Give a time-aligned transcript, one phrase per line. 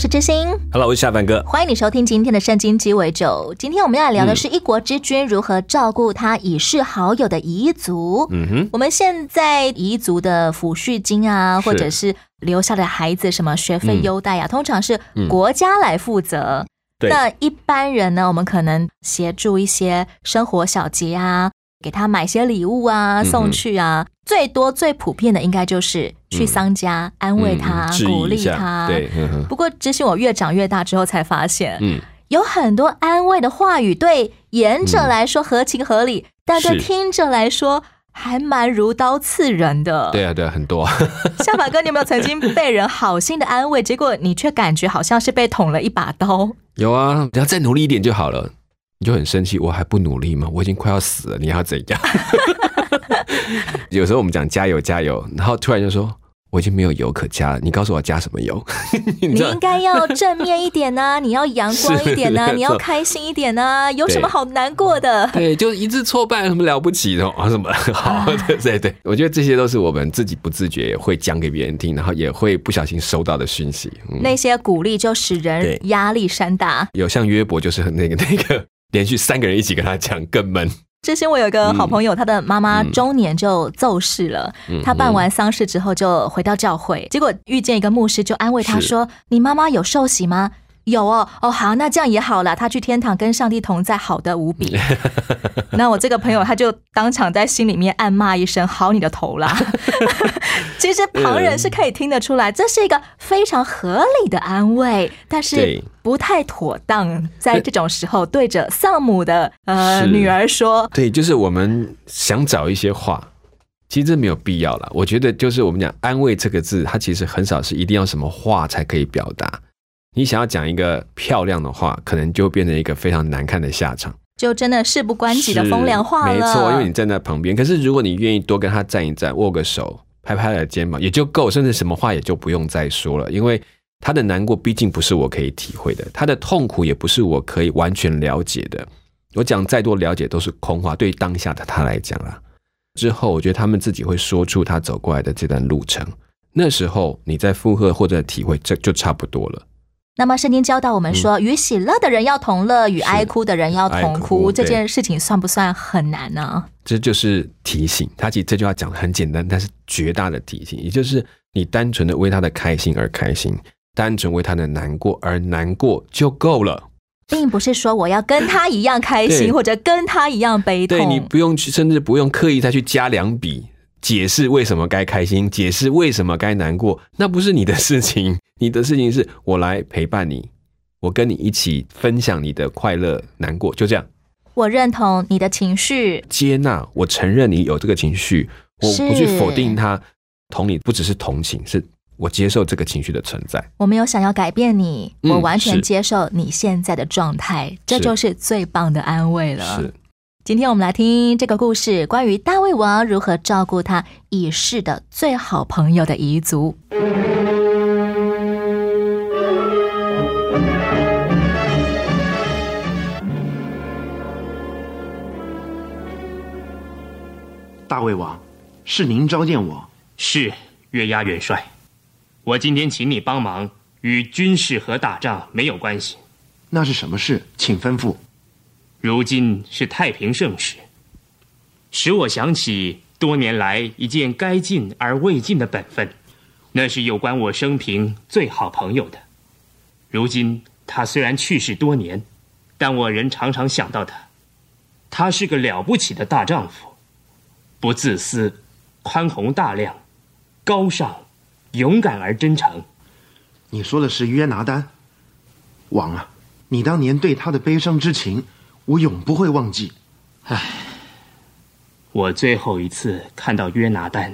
[0.00, 1.42] 是知心，Hello，我是夏凡哥。
[1.42, 3.54] 欢迎你收听今天的圣经鸡尾酒。
[3.58, 8.26] 今天我们要来聊的是一国之君如何照顾他已逝好友的彝族。
[8.30, 16.64] 嗯哼，我们现在彝族的抚恤金啊，或者是留下的孩子什么学费嗯优待啊，通常是国家来负责。
[16.98, 21.50] 对，那一般人呢，我们可能协助一些生活小节啊，
[21.82, 24.06] 给他买些礼物啊，送去啊。
[24.26, 28.86] 最多最普遍的应该就是去商家、安慰他、嗯鼓励他。
[28.86, 29.10] 对，
[29.48, 40.10] 不过，知心我越长越大之后才发现，嗯，有很多安慰的话语对言者来说合情合理，但对是听者来说还蛮如刀刺人的。
[40.12, 40.86] 对啊，对啊，很多。
[41.42, 46.50] 夏法哥，你有没有曾经被人好心的安慰，结果你却感觉好像是被捅了一把刀？
[46.76, 48.50] 有啊，只要再努力一点就好了。
[49.02, 50.46] 你就很生气，我还不努力吗？
[50.52, 52.00] 我已经快要死了，你要怎样？
[53.88, 56.14] 有时候我们讲加油加油，然后突然就说
[56.50, 58.62] 我已经没有油可加了，你告诉我加什么油？
[59.22, 65.26] 你你应该要正面一点呐、 你要阳光一点呐、是你要开心一点呐、有什么好难过的？
[65.32, 67.48] 对，就一次挫败有什么了不起的啊？
[67.48, 68.26] 什么好？
[68.46, 73.90] 对对对，我觉得这些都是我们自己不自觉会讲给别人听，然后也会不小心收到的讯息。
[74.10, 76.86] 嗯，那些鼓励就使人压力山大。
[76.92, 80.68] 有像约伯就是很那个那个，连续三个人一起跟他讲更闷。
[81.02, 84.52] 之前我有一个好朋友，他的妈妈中年就奏事了。
[84.68, 90.50] 嗯他办完丧事之后就回到教会，结果遇见一个牧师，就安慰他说：“你妈妈有受洗吗？”
[90.84, 92.56] 有哦，哦好，那这样也好了。
[92.56, 94.76] 他去天堂跟上帝同在，好的无比。
[95.72, 99.56] 那我这个朋友他就当场在心里面暗骂一声：“好你的头啦！
[100.78, 107.28] ”其实旁人是可以听得出来，这是一个非常合理的安慰，但是不太妥当。
[107.38, 113.28] 在这种时候，对着丧母的呃女儿说，对，就是我们想找一些话，
[113.88, 114.90] 其实这没有必要了。
[114.94, 119.60] 我觉得就是我们讲安慰这个字，它其实很少是一定要什么话才可以表达。
[120.16, 124.14] 你想要讲一个漂亮的话，可能就变成一个非常难看的下场。
[124.36, 126.34] 就真的事不关己的风凉话了。
[126.34, 127.54] 没错，因为你站在旁边。
[127.54, 133.60] 可是如果你愿意多跟他站一站，握个手，拍拍他的肩膀，也就够，甚至什么话也就不用再说了，因为
[134.00, 138.86] 他的难过毕竟不是我可以体会的，他的痛苦也不是我可以完全了解的。
[139.34, 142.40] 我讲再多了解都是空话，对当下的他来讲啦。
[142.98, 146.04] 之后，我觉得他们自己会说出他走过来的这段路程。
[146.52, 149.62] 那时候你在附和或者体会，这就差不多了。
[150.20, 154.42] 那么圣经教导我们说，与喜乐的人要同乐，与哀哭的人要同哭。
[154.42, 156.62] 哭这件事情算不算很难呢？
[156.84, 158.06] 这就是提醒。
[158.18, 163.56] 他其实这句话讲的很简单，但是绝大的提醒，也就是你单纯的为他的开心而开心，
[163.94, 166.90] 单纯为他的难过而难过就够了。
[167.26, 170.98] 并不是说我要跟他一样开心，或者跟他一样悲痛。
[170.98, 173.68] 对你不用去，甚至不用刻意再去加两笔
[174.00, 178.38] 解释为什么该开心，解释为什么该难过，那不是你的事情。
[178.58, 180.50] 你的事情是我来陪伴你，
[181.00, 184.06] 我跟你一起分享你的快乐、难过，就这样。
[184.52, 188.50] 我认同你的情绪，接纳，我承认你有这个情绪，
[188.82, 190.00] 我不去否定它。
[190.50, 191.82] 同理，不只是同情，是
[192.16, 193.64] 我接受这个情绪的存在。
[193.76, 199.64] 我没有想要改变你，嗯我完全接受你现在的状态，这就是最棒的安慰了。
[199.76, 199.94] 是，
[200.42, 206.78] 今天我们来听这个故事，关于大卫王如何照顾他已逝的最好朋友的遗族。
[217.86, 218.40] 大卫王，
[218.86, 219.86] 是您召见我。
[220.16, 220.50] 是
[220.92, 221.66] 月牙元帅，
[222.44, 223.70] 我今天请你帮忙，
[224.00, 226.16] 与军事和打仗没有关系。
[226.70, 227.42] 那是什么事？
[227.58, 228.16] 请吩咐。
[229.00, 230.76] 如今是太平盛世，
[231.90, 236.12] 使我想起多年来一件该尽而未尽的本分，
[236.72, 239.18] 那是有关我生平最好朋友的。
[240.10, 242.22] 如今他虽然去世多年，
[242.76, 244.28] 但我仍常常想到他。
[245.08, 246.94] 他是个了不起的大丈夫，
[247.80, 248.62] 不自私，
[249.02, 249.96] 宽宏大量，
[250.62, 251.26] 高尚，
[251.72, 252.84] 勇敢而真诚。
[253.70, 254.88] 你说的是约拿丹。
[255.88, 256.28] 王啊，
[256.68, 258.44] 你当年对他的悲伤之情，
[258.90, 259.92] 我永不会忘记。
[260.42, 260.60] 唉
[262.10, 264.32] 我最后一次看到约拿丹，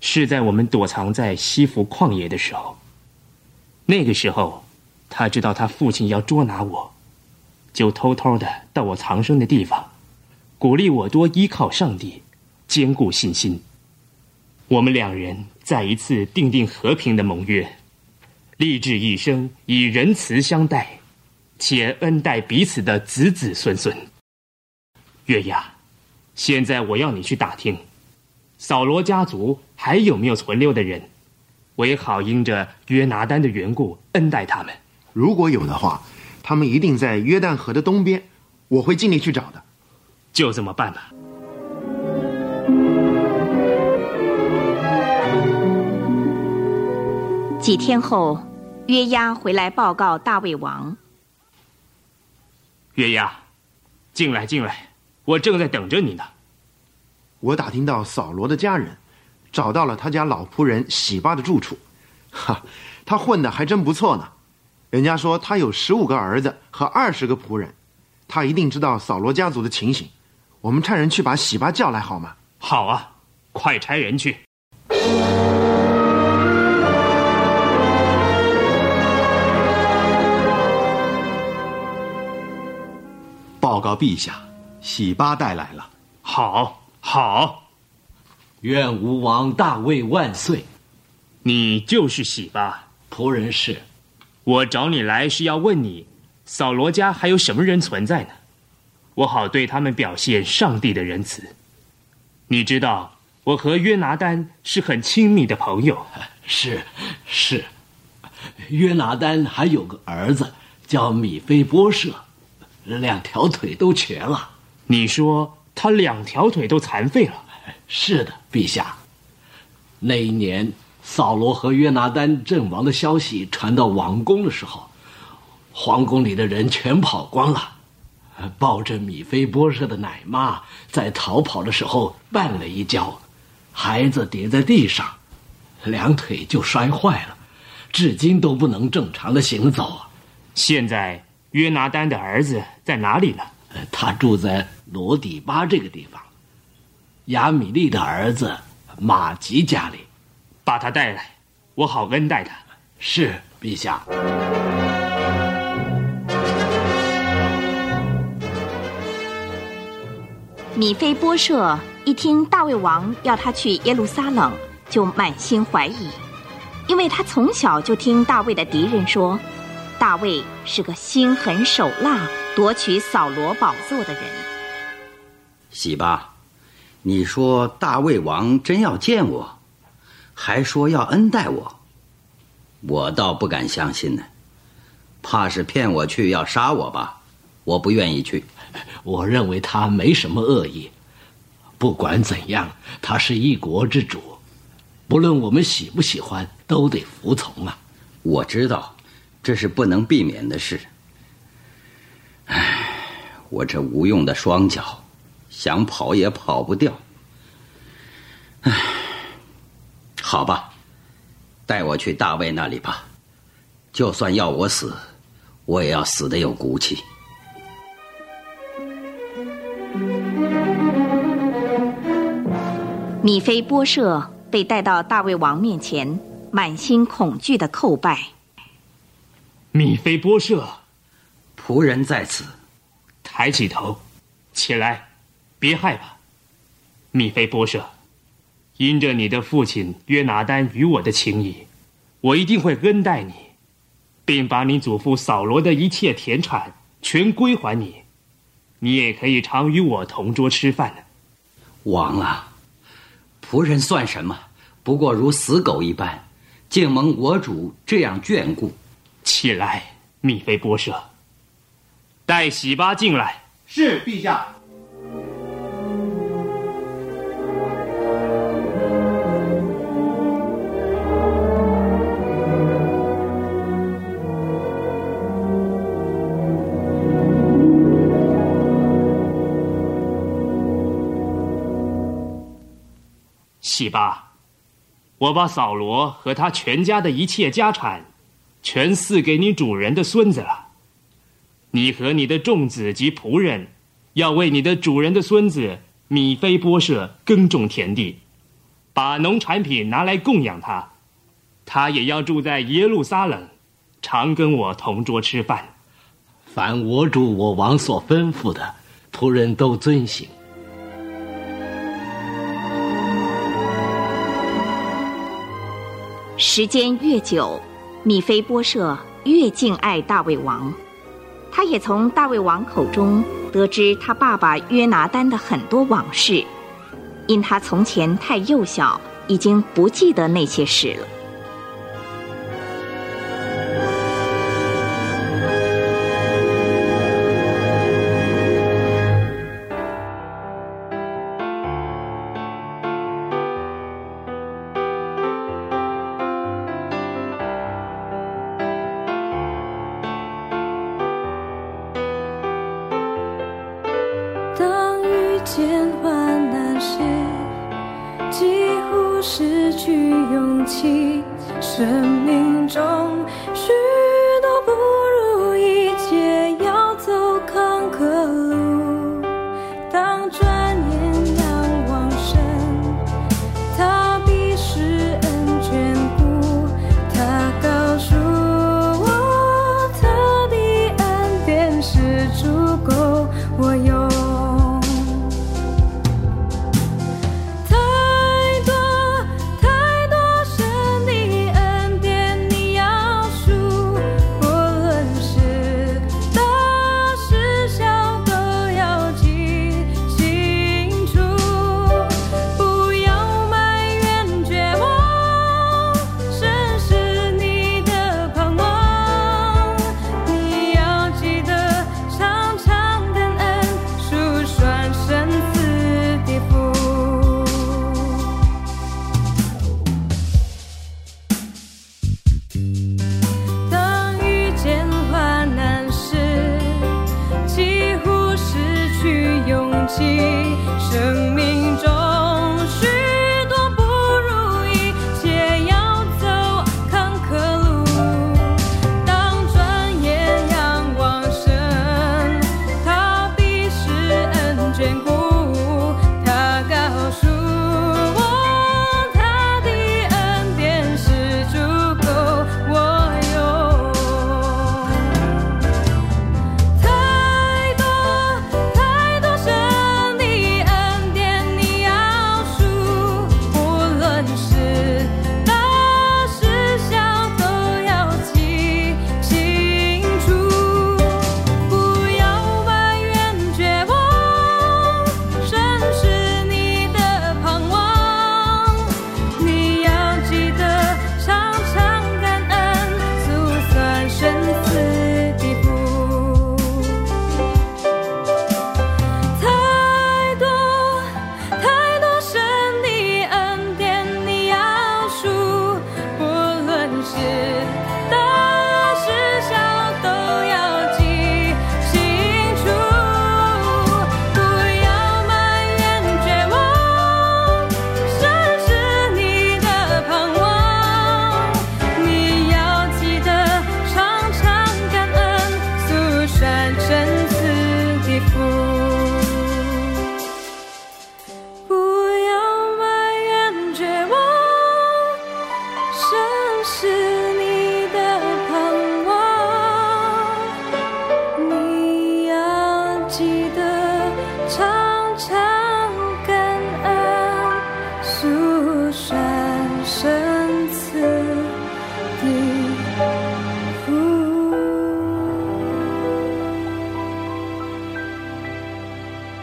[0.00, 2.76] 是在我们躲藏在西弗旷野的时候。
[3.86, 4.64] 那个时候，
[5.08, 6.92] 他知道他父亲要捉拿我，
[7.72, 9.92] 就偷偷的到我藏身的地方，
[10.58, 12.22] 鼓励我多依靠上帝，
[12.66, 13.62] 坚固信心。
[14.66, 17.76] 我们两人再一次订定和平的盟约，
[18.56, 20.97] 立志一生以仁慈相待，
[21.58, 23.94] 且恩待彼此的子子孙孙。
[25.26, 25.64] 月牙，
[26.34, 27.76] 现在我要你去打听，
[28.56, 31.02] 扫罗家族还有没有存留的人，
[31.74, 34.72] 我也好因着约拿丹的缘故恩待他们。
[35.12, 36.00] 如果有的话，
[36.42, 38.22] 他们一定在约旦河的东边，
[38.68, 39.62] 我会尽力去找的。
[40.32, 41.12] 就这么办吧。
[47.60, 48.40] 几天后，
[48.86, 50.96] 约押回来报告大卫王。
[52.98, 53.32] 月牙，
[54.12, 54.88] 进来，进来，
[55.24, 56.24] 我正在等着你呢。
[57.38, 58.98] 我打听到扫罗的家人，
[59.52, 61.78] 找到了他家老仆人喜巴的住处。
[62.32, 62.60] 哈，
[63.06, 64.28] 他混的还真不错呢。
[64.90, 67.72] 人家说他有十五个儿子和二十个仆人，
[68.26, 70.08] 他一定知道扫罗家族的情形。
[70.60, 72.34] 我们差人去把喜巴叫来好吗？
[72.58, 73.12] 好啊，
[73.52, 74.38] 快差人去。
[83.68, 84.40] 报告陛下，
[84.80, 85.90] 喜巴带来了。
[86.22, 87.68] 好，好，
[88.62, 90.64] 愿吴王大卫万岁！
[91.42, 92.88] 你就是喜巴。
[93.10, 93.82] 仆人是。
[94.44, 96.06] 我找你来是要问你，
[96.46, 98.30] 扫罗家还有什么人存在呢？
[99.16, 101.54] 我好对他们表现上帝的仁慈。
[102.46, 106.06] 你知道，我和约拿丹是很亲密的朋友。
[106.46, 106.80] 是，
[107.26, 107.62] 是。
[108.70, 110.54] 约拿丹还有个儿子
[110.86, 112.24] 叫米菲波舍，
[112.96, 114.48] 两条腿都瘸了。
[114.86, 117.34] 你说他两条腿都残废了？
[117.86, 118.96] 是的，陛下。
[120.00, 124.88] 那一年，扫罗和约拿丹阵亡的消息传到王宫的时候，
[125.72, 127.74] 皇宫里的人全跑光了。
[128.56, 133.20] 抱着米菲波舍的奶妈在逃跑的时候绊了一跤，
[133.72, 135.04] 孩子跌在地上，
[135.82, 137.36] 两腿就摔坏了，
[137.90, 140.00] 至今都不能正常的行走。
[140.54, 143.42] 现在约拿丹的儿子在哪里呢？
[143.92, 146.18] 他住在罗底巴这个地方。
[147.26, 148.56] 亚米利的儿子
[148.98, 149.98] 马吉家里，
[150.64, 151.36] 把他带来，
[151.74, 152.56] 我好恩待他。
[152.98, 154.00] 是陛下。
[160.74, 164.50] 米菲波舍一听大卫王要他去耶路撒冷，
[164.88, 166.08] 就满心怀疑，
[166.86, 169.38] 因为他从小就听大卫的敌人说，
[169.98, 172.26] 大卫是个心狠手辣、
[172.58, 174.22] 夺取扫罗宝座的人。
[175.70, 176.34] 喜吧，
[177.02, 179.60] 你说大卫王真要见我，
[180.34, 181.78] 还说要恩待我，
[182.80, 184.24] 我倒不敢相信呢，
[185.22, 187.20] 怕是骗我去要杀我吧？
[187.62, 188.44] 我不愿意去。
[189.04, 190.90] 我认为他没什么恶意。
[191.78, 194.20] 不管怎样，他是一国之主，
[195.06, 197.78] 不论我们喜不喜欢，都得服从啊。
[198.24, 198.96] 我知道，
[199.44, 200.80] 这是不能避免的事。
[202.48, 202.90] 唉，
[203.48, 205.02] 我这无用的双脚，
[205.48, 206.92] 想跑也跑不掉。
[208.62, 208.72] 唉，
[210.20, 210.72] 好吧，
[211.64, 213.04] 带我去大卫那里吧。
[213.92, 214.94] 就算要我死，
[215.64, 216.98] 我也要死的有骨气。
[223.22, 226.18] 米菲波舍被带到大卫王面前，
[226.50, 228.28] 满心恐惧的叩拜。
[229.72, 230.66] 米菲波舍，
[231.68, 232.46] 仆人在此。
[233.22, 234.00] 抬起头，
[234.54, 235.06] 起来，
[235.58, 236.16] 别害怕。
[237.10, 237.90] 米菲波舍，
[238.78, 241.66] 因着你的父亲约拿丹与我的情谊，
[242.22, 243.34] 我一定会恩待你，
[244.24, 246.72] 并把你祖父扫罗的一切田产
[247.02, 247.96] 全归还你。
[248.78, 251.02] 你也可以常与我同桌吃饭呢。
[251.82, 252.50] 王啊，
[253.46, 254.38] 仆人算什么？
[254.82, 256.26] 不过如死狗一般，
[256.70, 258.74] 竟蒙我主这样眷顾。
[259.22, 261.10] 起来，米菲波舍，
[262.28, 263.42] 带喜巴进来。
[263.64, 264.46] 是陛下。
[283.58, 284.32] 喜巴，
[285.16, 288.04] 我把扫罗和他全家的一切家产，
[288.62, 290.57] 全赐给你主人的孙子了。
[291.70, 293.68] 你和你的众子及仆人，
[294.14, 298.18] 要为你的主人的孙子米菲波舍耕种田地，
[298.94, 300.92] 把农产品拿来供养他。
[301.66, 303.48] 他也要住在耶路撒冷，
[304.00, 305.74] 常跟我同桌吃饭。
[306.46, 308.74] 凡我主我王所吩咐的，
[309.12, 310.26] 仆人都遵行。
[316.38, 317.60] 时间越久，
[318.04, 320.72] 米菲波设越敬爱大卫王。
[321.50, 326.44] 他也从大卫王口中得知他爸爸约拿丹的很多往事，
[327.26, 331.06] 因他从前太幼小，已经不记得那些事了。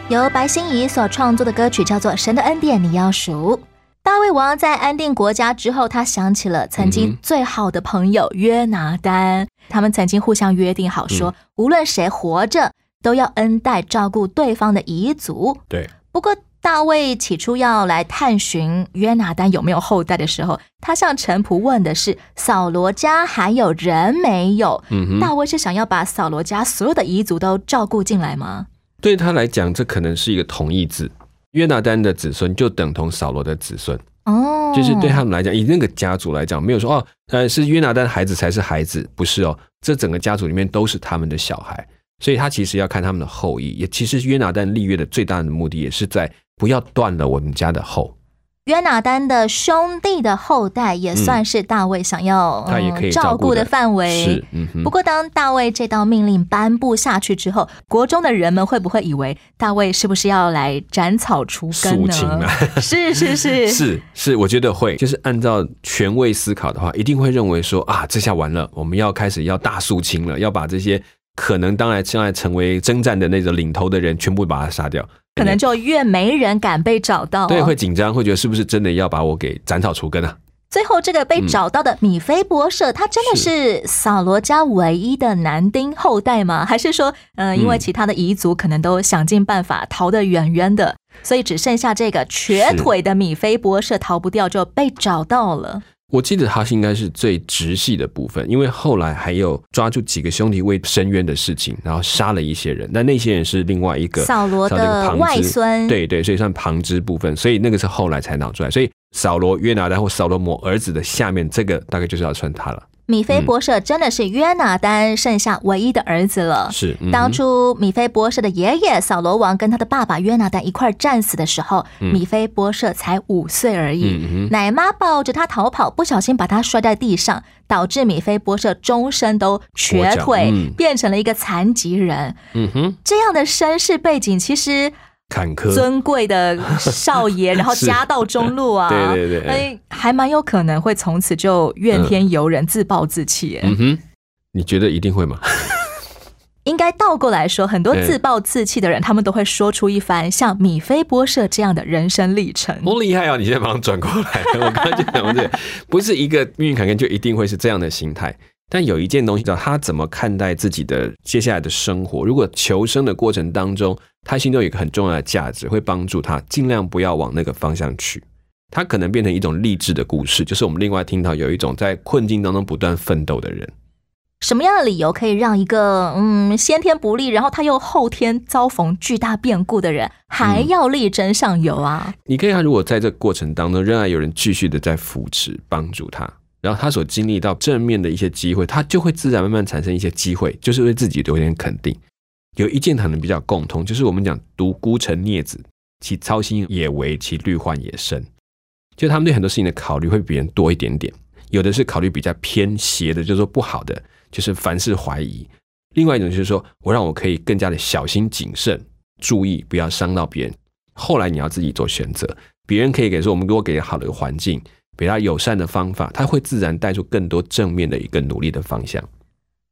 [0.08, 3.56] 由白心怡所创作的歌曲叫做《神的恩典你要数》。
[4.04, 12.70] 大卫王在安定国家之后，他想起了曾经最好的朋友约拿丹，他们曾经互相约定好说，无论谁活着，
[13.02, 15.58] 都要恩待照顾对方的遗族。
[15.66, 24.80] 对，不过大卫起初要来探寻约拿丹有没有后代的时候，他向臣仆问的是扫罗家还有人没有？
[24.90, 28.66] 嗯哼，大卫是想要把扫罗家所有的遗族都照顾进来吗？
[29.00, 31.10] 对他来讲，这可能是一个同义字。
[31.52, 41.86] 约拿丹的子孙就等同扫罗的子孙，哦，就是对他们来讲，以那个家族来讲，没有说哦，呃，是约拿丹孩子才是孩子，不是哦，这整个家族里面都是他们的小孩，
[42.20, 43.70] 所以他其实要看他们的后裔。
[43.70, 48.15] 也其实约拿丹立约的最大的目的，也是在不要断了我们家的后。
[48.66, 54.24] 约拿丹的兄弟的后代，也算是大卫想要、他也可以嗯照顾的范围。
[54.24, 54.82] 是，嗯。
[54.82, 62.50] 不过，当大卫这道命令颁布下去之后，国中的人们会不会以为大卫是不是要来斩草除根肃清呢啊？
[62.82, 71.00] 是是是 是是，我觉得会，就是按照权威思考的话，一定会认为说啊，这下完了，我们要开始要大肃清了，要把这些
[71.36, 77.46] 可能当然将来成为征战的那个领头的人全部把他杀掉，可能就越没人敢被找到、哦。
[77.46, 80.36] 对会紧张，会觉得是不是真的要把我给斩草除根啊？
[80.68, 86.66] 最后，这个被找到的米菲波设，他真的是扫罗家唯一的男丁后代吗？
[86.66, 95.82] 还是说，嗯、呃，因为其他的彝族可能都想尽办法逃得远远的，所以只剩下这个瘸腿的米菲博士逃不掉，就被找到了。
[96.12, 112.82] 我记得他是应该是最直系的部分，因为后来还有抓住几个兄弟为申冤的事情，然后杀了一些人，但那些人是另外一个扫罗的外孙，对对，所以算旁支部分，所以那个是后来才拿出来，所以扫罗约拿丹或扫罗摩儿子的下面这个大概就是要算他了。
[113.06, 116.68] 米菲博士真的是约拿丹剩下唯一的儿子了。
[116.72, 124.26] 是、嗯、当初米菲博士的爷爷扫罗王跟他的爸爸约拿丹一块战死的时候，嗯、米菲博士才五岁而已。
[124.28, 132.34] 嗯、奶妈抱着他逃跑，不小心把他摔在地上，导致米菲博士终身都瘸腿，嗯、变成了一个残疾人。
[132.54, 134.92] 嗯哼，这样的身世背景其实。
[135.28, 143.58] 坎坷尊贵的少爷， 然后家道中落啊，对对对，哎，还蛮有可能会从此就怨天尤人、嗯、自暴自弃。
[143.62, 143.98] 嗯哼，
[144.52, 145.38] 你觉得一定会吗？
[146.64, 152.76] 应该倒过来说，很多自暴自弃的人，他们都会说出一番像米菲波设这样的人生历程。
[152.84, 153.36] 好厉害啊！
[153.36, 155.50] 你现在马上转过来，我刚刚就讲这个，
[155.88, 158.36] 不是一个命运坎坷就一定会是这样的心态。
[158.68, 162.24] 但有一件东西叫他怎么看待自己的接下来的生活。
[162.24, 168.22] 如果求生的过程当中，他心中有一个很重要的价值，会帮助他尽量不要往那个方向去。
[168.72, 173.72] 他可能变成一种励志的故事，就是我们另外听到有一种在困境当中不断奋斗的人。
[174.40, 182.04] 什么样的理由可以让一个嗯先天不利，然后他又后天遭逢巨大变故的人还要力争上游啊？
[182.08, 186.28] 嗯、你可以看，如果在这过程当中仍然有人继续的在扶持帮助他。
[186.66, 191.96] 然后他所经历到正面的一些机会，他就会自然慢慢产生一些机会，就是对自己有点肯定。
[192.56, 195.62] 有一件可能比较共通，就是我们讲独孤成孽子，
[196.00, 198.26] 其操心也为，其虑患也深。
[198.96, 201.12] 就他们对很多事情的考虑会比人多一点点。
[201.50, 204.02] 有的是考虑比较偏邪的，就是说不好的，
[204.32, 205.46] 就是凡事怀疑；
[205.94, 208.84] 另外一种就是说我让我可以更加的小心谨慎，
[209.22, 210.54] 注意不要伤到别人。
[210.94, 214.60] 后来你要自己做选择，别人可以给说我们给我给好的一个环境。
[214.96, 219.02] 比较友善的方法，他会自然带出更多正面的一个努力的方向。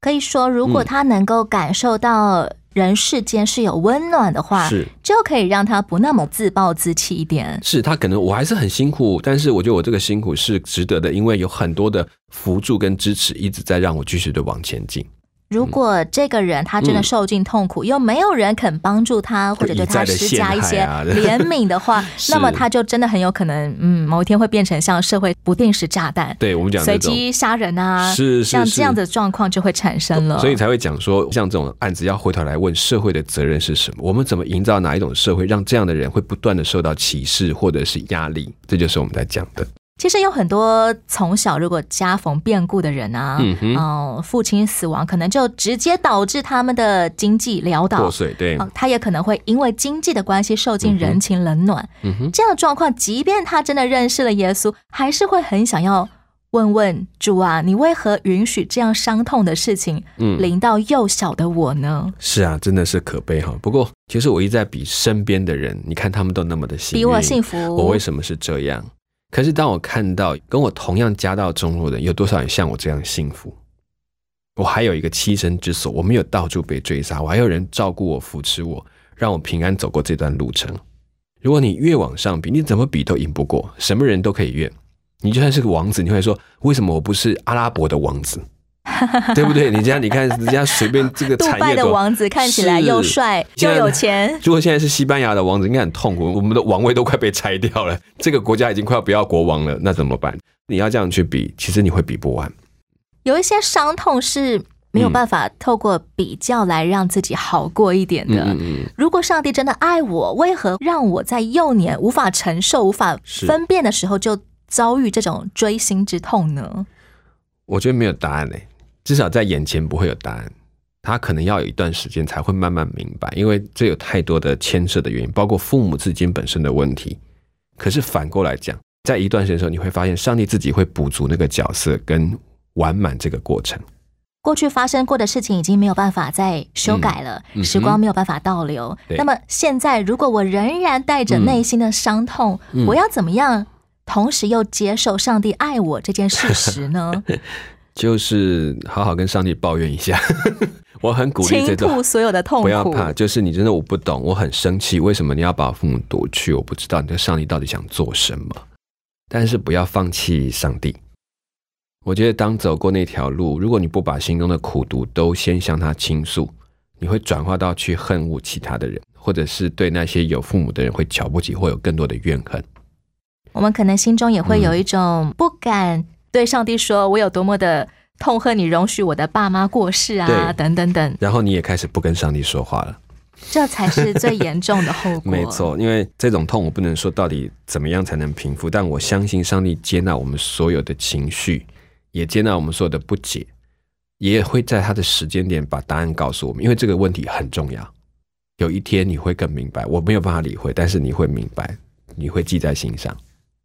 [0.00, 7.58] 可以说，如果他能够感受到人世间是有温暖的话，是就可以让他不那么自暴自弃一点。
[7.62, 15.02] 是他可能我还是很辛苦，但是我觉得我这个辛苦是值得的，因为有很多的辅助跟支持一直在让我继续的往前进。
[15.50, 30.38] 如果这个人他真的受尽痛苦，嗯、又没有人肯帮助他，或者对他施加一些怜悯的话， 那么他就真的很有可能，嗯，某一天会变成像社会不定时炸弹，对我们讲随机杀人啊，是像这样的状况就会产生了。
[30.40, 33.98] 所以才会讲说，像这种案子要回头来问社会的责任是什么？
[34.02, 38.52] 我们怎么营造哪一种社会，让这样的人会不断的受到歧视或者是压力？
[38.66, 39.64] 这就是我们在讲的。
[39.96, 51.88] 其实有很多从小如果家逢变故的人啊，嗯哼，哦、父亲死亡，可能就直接导致他们的经济潦倒破碎，对，哦，他也可能会因为经济的关系受尽人情冷暖。
[52.02, 56.08] 嗯哼，这样的状况，即便他真的认识了耶稣，还是会很想要
[56.50, 62.12] 问问主啊，你为何允许这样伤痛的事情嗯临到幼小的我呢？
[62.18, 63.54] 是啊，真的是可悲哈。
[63.62, 68.84] 不过，其实我一直在比身边的人，你看他们都那么的幸运，比我幸福，我为什么是这样？
[69.34, 73.52] 可是当我看到跟我同样家道中落的，有多少人像我这样幸福？
[74.54, 80.72] 我还有一个栖身之所，我没有到处被追杀，我还有人照顾我、扶持我，让我平安走过这段路程。
[81.40, 84.72] 如果你越往上比，你怎么比都赢不过，什么人都可以越。
[85.22, 88.40] 你就算是个王子，你会说为什么我不是阿拉伯的王子？
[89.34, 89.70] 对不对？
[89.70, 100.38] 你这样你看，人家随便这个杜产拜的王子看起来又帅又有钱，如果现在是西班牙的王子，应该很痛苦，我们的王位都快被拆掉了，这个国家已经快要不要国王了，那怎么办？
[100.68, 102.50] 你要这样去比，其实你会比不完。
[103.24, 108.44] 有一些伤痛是没有办法透过比较来让自己好过一点的。
[108.44, 116.86] 嗯嗯如果上帝真的爱我，为何让我在幼年无法承受、无法分辨的时候就遭遇这种锥心之痛呢？
[117.66, 118.68] 我觉得没有答案嘞、
[119.04, 120.50] 至少在眼前不会有答案。
[121.02, 127.18] 他可能要有一段时间才会慢慢明白，因为这有太多的牵涉的原因，包括父母之间本身的问题。
[127.76, 132.38] 可是反过来讲，在一段时间的时候，你会发现上帝自己会补足那个角色跟
[132.74, 133.78] 完满这个过程。
[134.40, 138.96] 过去发生过的事情已经没有办法再修改了，时光没有办法倒流。
[139.06, 143.66] 对那么现在，如果我仍然带着内心的伤痛，嗯我要怎么样，
[144.06, 147.22] 同时又接受上帝爱我这件事实呢？
[147.94, 150.20] 就是好好跟上帝抱怨一下。
[151.00, 156.54] 我很鼓励这倾种吐所有的痛苦，不要怕，就是你真的我不懂，我很生气，为什么你要把我父母夺去？
[156.54, 158.46] 我不知道你的上帝到底想做什么。
[159.28, 160.96] 但是不要放弃上帝。
[162.06, 166.48] 我觉得当走过那条路，如果你不把心中的苦毒都先向他倾诉，
[166.98, 172.62] 你会转化到去恨恶其他的人，或者是对那些有父母的人会瞧不起，会有更多的怨恨。
[173.52, 176.04] 我们可能心中也会嗯有一种不敢
[176.34, 182.98] 对上帝说，我有多么的痛恨你容许我的爸妈过世啊，等等等，然后你也开始不跟上帝说话了。
[183.52, 185.22] 这才是最严重的后果。
[185.30, 191.64] 没，错，因为这种痛我不能说到底怎么样才能平复，但我相信上帝接纳我们所有的情绪，
[192.10, 193.46] 也接纳我们所有的不解，
[194.18, 197.88] 也会在他的时间点把答案告诉我们，因为这个问题很重要。
[198.56, 201.76] 有一天你会更明白，我没有办法理会，但是你会明白，
[202.16, 203.16] 你会记在心上。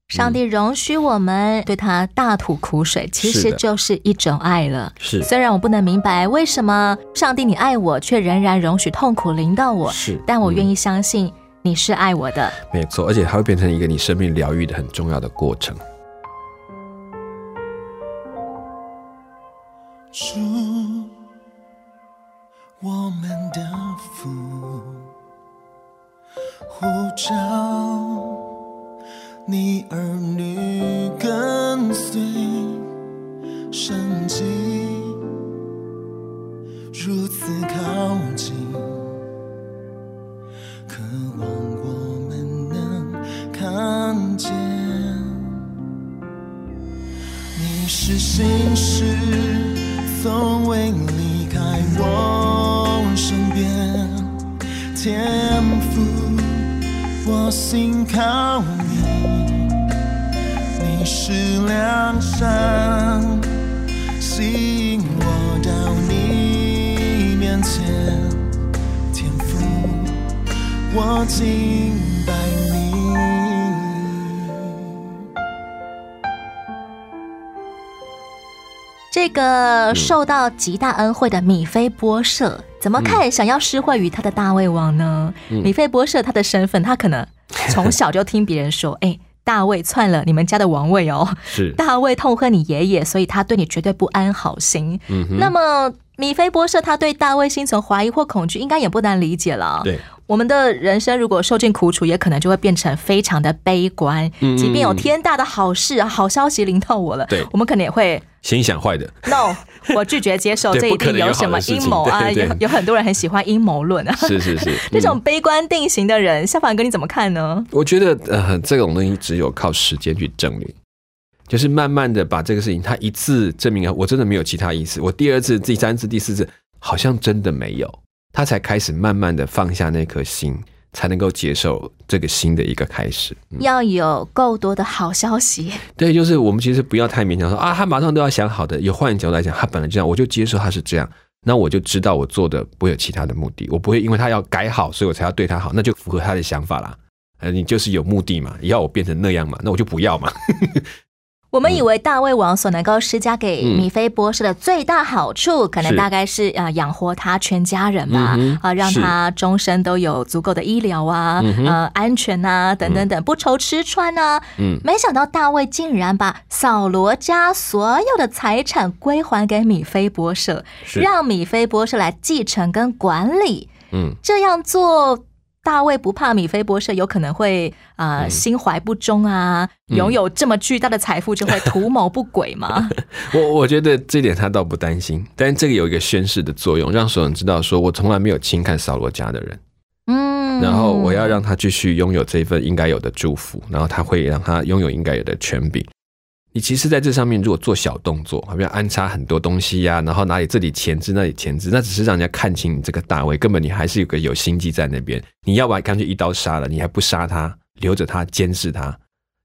[0.10, 4.92] 上帝容许我们对他大吐苦水，其实就是一种爱了。
[4.98, 12.52] 是虽然我不能明白为什么上帝你爱我，却仍然容许痛苦临到我，是，但我愿意、相信你是爱我的。
[12.74, 15.78] 没错，而且它会变成一个你生命疗愈的很重要的过程。
[20.12, 20.40] 主，
[22.82, 23.62] 我们的
[24.16, 24.28] 父，
[26.68, 27.79] 呼召
[29.52, 30.19] 你耳
[79.88, 85.34] 个受到极大恩惠的米菲波设，怎么看想要施惠于他的大胃王呢？
[85.50, 85.62] 嗯。
[85.64, 87.26] 米菲波设他的身份，他可能
[87.70, 95.00] 从小就听别人说，哎、 大卫篡了你们家的王位哦，是， 大卫痛恨你爷爷，所以他对你绝对不安好心。
[95.08, 99.82] 嗯，那么米菲波设他对大卫心存怀疑或恐惧，应该也不难理解了。
[99.84, 104.30] 对，我们的人生如果受尽苦楚，也可能就会变成非常的悲观。
[104.42, 104.58] 嗯。
[104.58, 107.46] 即便有天大的好事、好消息临到我了，对。
[107.52, 109.56] 我们可能也会心想坏的，no，
[109.96, 112.30] 我拒绝接受，对这一定有什么阴谋啊？
[112.32, 114.16] 有有很多人很喜欢阴谋论啊。
[114.16, 117.66] 是是是， 这嗯种悲观定型的人，夏凡哥你怎么看呢？
[117.72, 120.68] 我觉得呃，这种东西只有靠时间去证明，
[121.48, 126.48] 就是慢慢的把这个事情，他一次证明了我真的没有其他意思，我第二次、第三次、第四次
[126.80, 127.92] 好像真的没有，
[128.34, 130.58] 他才开始慢慢的放下那颗心，
[130.94, 133.36] 才能够接受这个新的一个开始。
[133.52, 138.80] 嗯要有够多的好消息，对，就是我们其实不要太勉强说啊，他马上都要想好的。
[138.80, 141.10] 有换角度来讲，他本来这样，我就接受他是这样，
[141.46, 146.96] 那我就知道我做的不会有其他的目的，我不会因为他要改好，所以我才要对他好，那就符合他的想法啦。
[147.40, 150.32] 呃，你就是有目的嘛，要我变成那样嘛，那我就不要嘛。
[151.52, 153.78] 我们以为大胃王所能够施加给嗯。
[153.78, 164.42] 米菲波士的最大好处，可能大概是啊、呃养活他全家人吧，啊让他终身都有足够的医疗啊，嗯呃安全啊等等等，不愁吃穿啊。
[164.58, 164.80] 嗯。
[164.84, 171.00] 没想到大卫竟然把扫罗家所有的财产归还给米菲波舍，是。
[171.00, 173.70] 让米菲波士来继承跟管理。
[173.92, 175.18] 嗯，这样做，
[175.70, 182.90] 大卫不怕米菲波设有可能会啊、心怀不忠啊，嗯拥有这么巨大的财富就会图谋不轨吗？
[183.36, 189.60] 我我觉得这点他倒不担心，但这个有一个宣誓的作用，让所有人知道说我从来没有轻看扫罗家的人，
[190.08, 195.86] 嗯，然后我要让他继续拥有这份应该有的祝福，然后他会让他拥有应该有的权柄。
[196.52, 205.24] 你其实在这上面如果做小动作，好比安插很多东西呀、然后哪里这里前置那里前置，那只是让人家看清你这个大卫，根本你还是有个有心机在那边。
[205.46, 208.98] 你要把干脆一刀杀了，你还不杀他，留着他监视他。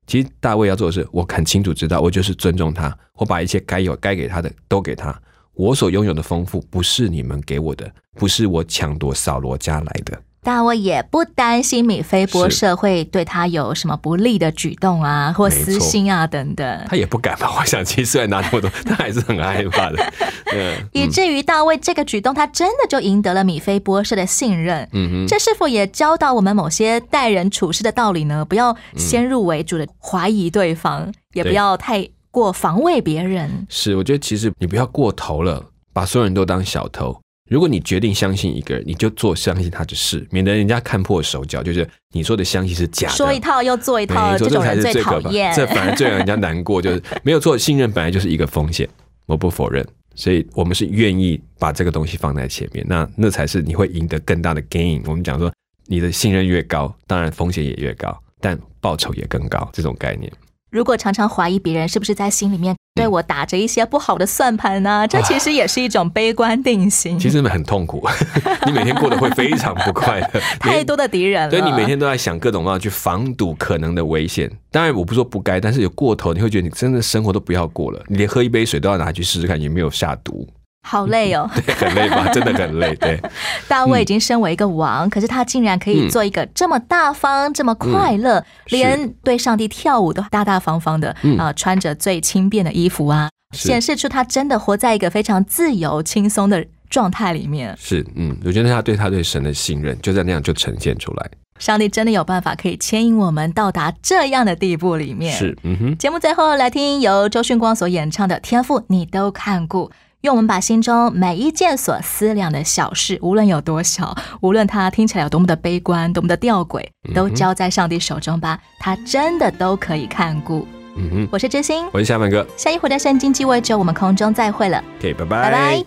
[0.06, 5.14] 其实大卫要做的是，我很清楚知道，我就是尊重他，我把一切该有该给他的都给他。
[5.52, 10.20] 我所拥有的丰富不是你们给我的，不是我抢夺扫罗家来的。
[10.44, 16.87] 大卫也不担心米菲波是设会对他有什么不利的举动啊，或私心啊等等。
[16.87, 17.50] 他也不敢吧？
[17.59, 20.12] 我想，其实虽然拿那么多， 他还是很害怕的。
[20.54, 24.88] 嗯以至于大卫这个举动，他真的就赢得了米菲波社的信任。
[24.92, 28.44] 嗯哼，这是否也教导我们某些待人处事的道理呢？
[28.44, 33.66] 不要先入为主的怀疑对方，也不要太过防卫别人。
[33.68, 37.18] 是，我觉得其实你不要过头了，把所有人都当小偷。
[37.50, 43.14] 如果你决定相信一个人，你就做相信他的事，免得人家看破手脚，就是你说的相信是假的。
[43.14, 45.54] 说一套又做一套，这种人才是最讨厌。
[45.54, 46.80] 这反而最让人家难过。
[46.80, 48.88] 就是没有错，信任本来就是一个风险，
[49.26, 49.87] 我不否认。
[50.14, 55.02] 所以我们是愿意把这个东西放在前面，那那才是你会赢得更大的 gain。
[55.07, 55.52] 我们讲说，
[55.87, 60.33] 你的信任越高，当然风险也越高，但报酬也更高，这种概念。
[60.74, 67.16] 如果常常怀疑别人是不是在心里面对我打着一些不好的算盘呢、这其实也是一种悲观定型。
[67.16, 68.04] 其实很痛苦，
[68.66, 74.50] 你每天过得会非常不快乐， 太多的敌人了，所以你每天都在想各种办法去防堵可能的危险。
[74.72, 80.44] 当然，我不说不该，但是有过头，你会觉得你真的生活都不要过了，你连喝一杯水都要拿去试试看有没有下毒，
[80.86, 81.50] 好累哦。
[81.66, 82.28] 对，很累吧？
[82.30, 82.94] 真的很累。
[82.96, 83.18] 对，
[83.66, 97.74] 大卫已经身为一个王，可是他竟然可以做一个这么大方、这么快乐，嗯连对上帝跳舞都大大方方的啊、穿着最轻便的衣服啊，显示出他真的活在一个非常自由、轻松的状态里面。
[97.80, 101.30] 是，嗯，我觉得他对他对神的信任就在那样就呈现出来。
[101.58, 105.32] 上帝真的有办法可以牵引我们到达这样的地步里面。
[105.32, 109.90] 是，嗯哼，节目最后来听由周迅光所演唱的《天赋》，你都看过。
[110.24, 116.82] 愿我们把心中每一件所思量的小事，无论有多小，无论它听起来有多么的悲观、多么的吊诡，
[117.14, 118.58] 都交在上帝手中吧。
[118.80, 120.66] 他真的都可以看顾。
[120.96, 125.84] 嗯哼，我是知心，我是夏凡哥下一回的圣经鸡尾酒，我们空中再会了，，OK，拜拜拜。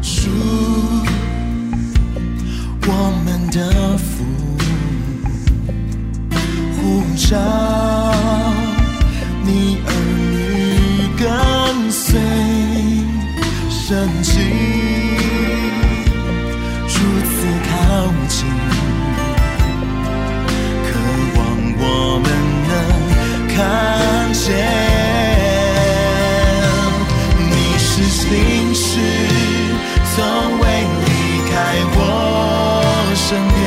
[0.00, 0.30] 主，
[2.86, 4.24] 我们的福，
[6.80, 7.36] 呼召
[9.44, 9.92] 你儿
[10.32, 12.18] 女跟随
[13.92, 14.32] 曾经，
[16.88, 16.94] 如
[17.28, 17.34] 此
[17.68, 17.70] 靠
[18.26, 18.48] 近，
[20.86, 20.90] 渴
[21.36, 21.38] 望
[21.76, 21.84] 我
[22.24, 22.26] 们
[22.70, 22.72] 能
[23.54, 23.54] 看
[24.32, 24.48] 见。
[27.50, 28.88] 你是心事，
[30.16, 30.24] 从
[30.58, 30.64] 未
[31.04, 31.06] 离
[31.50, 31.54] 开
[31.94, 32.00] 我
[33.14, 33.60] 身边。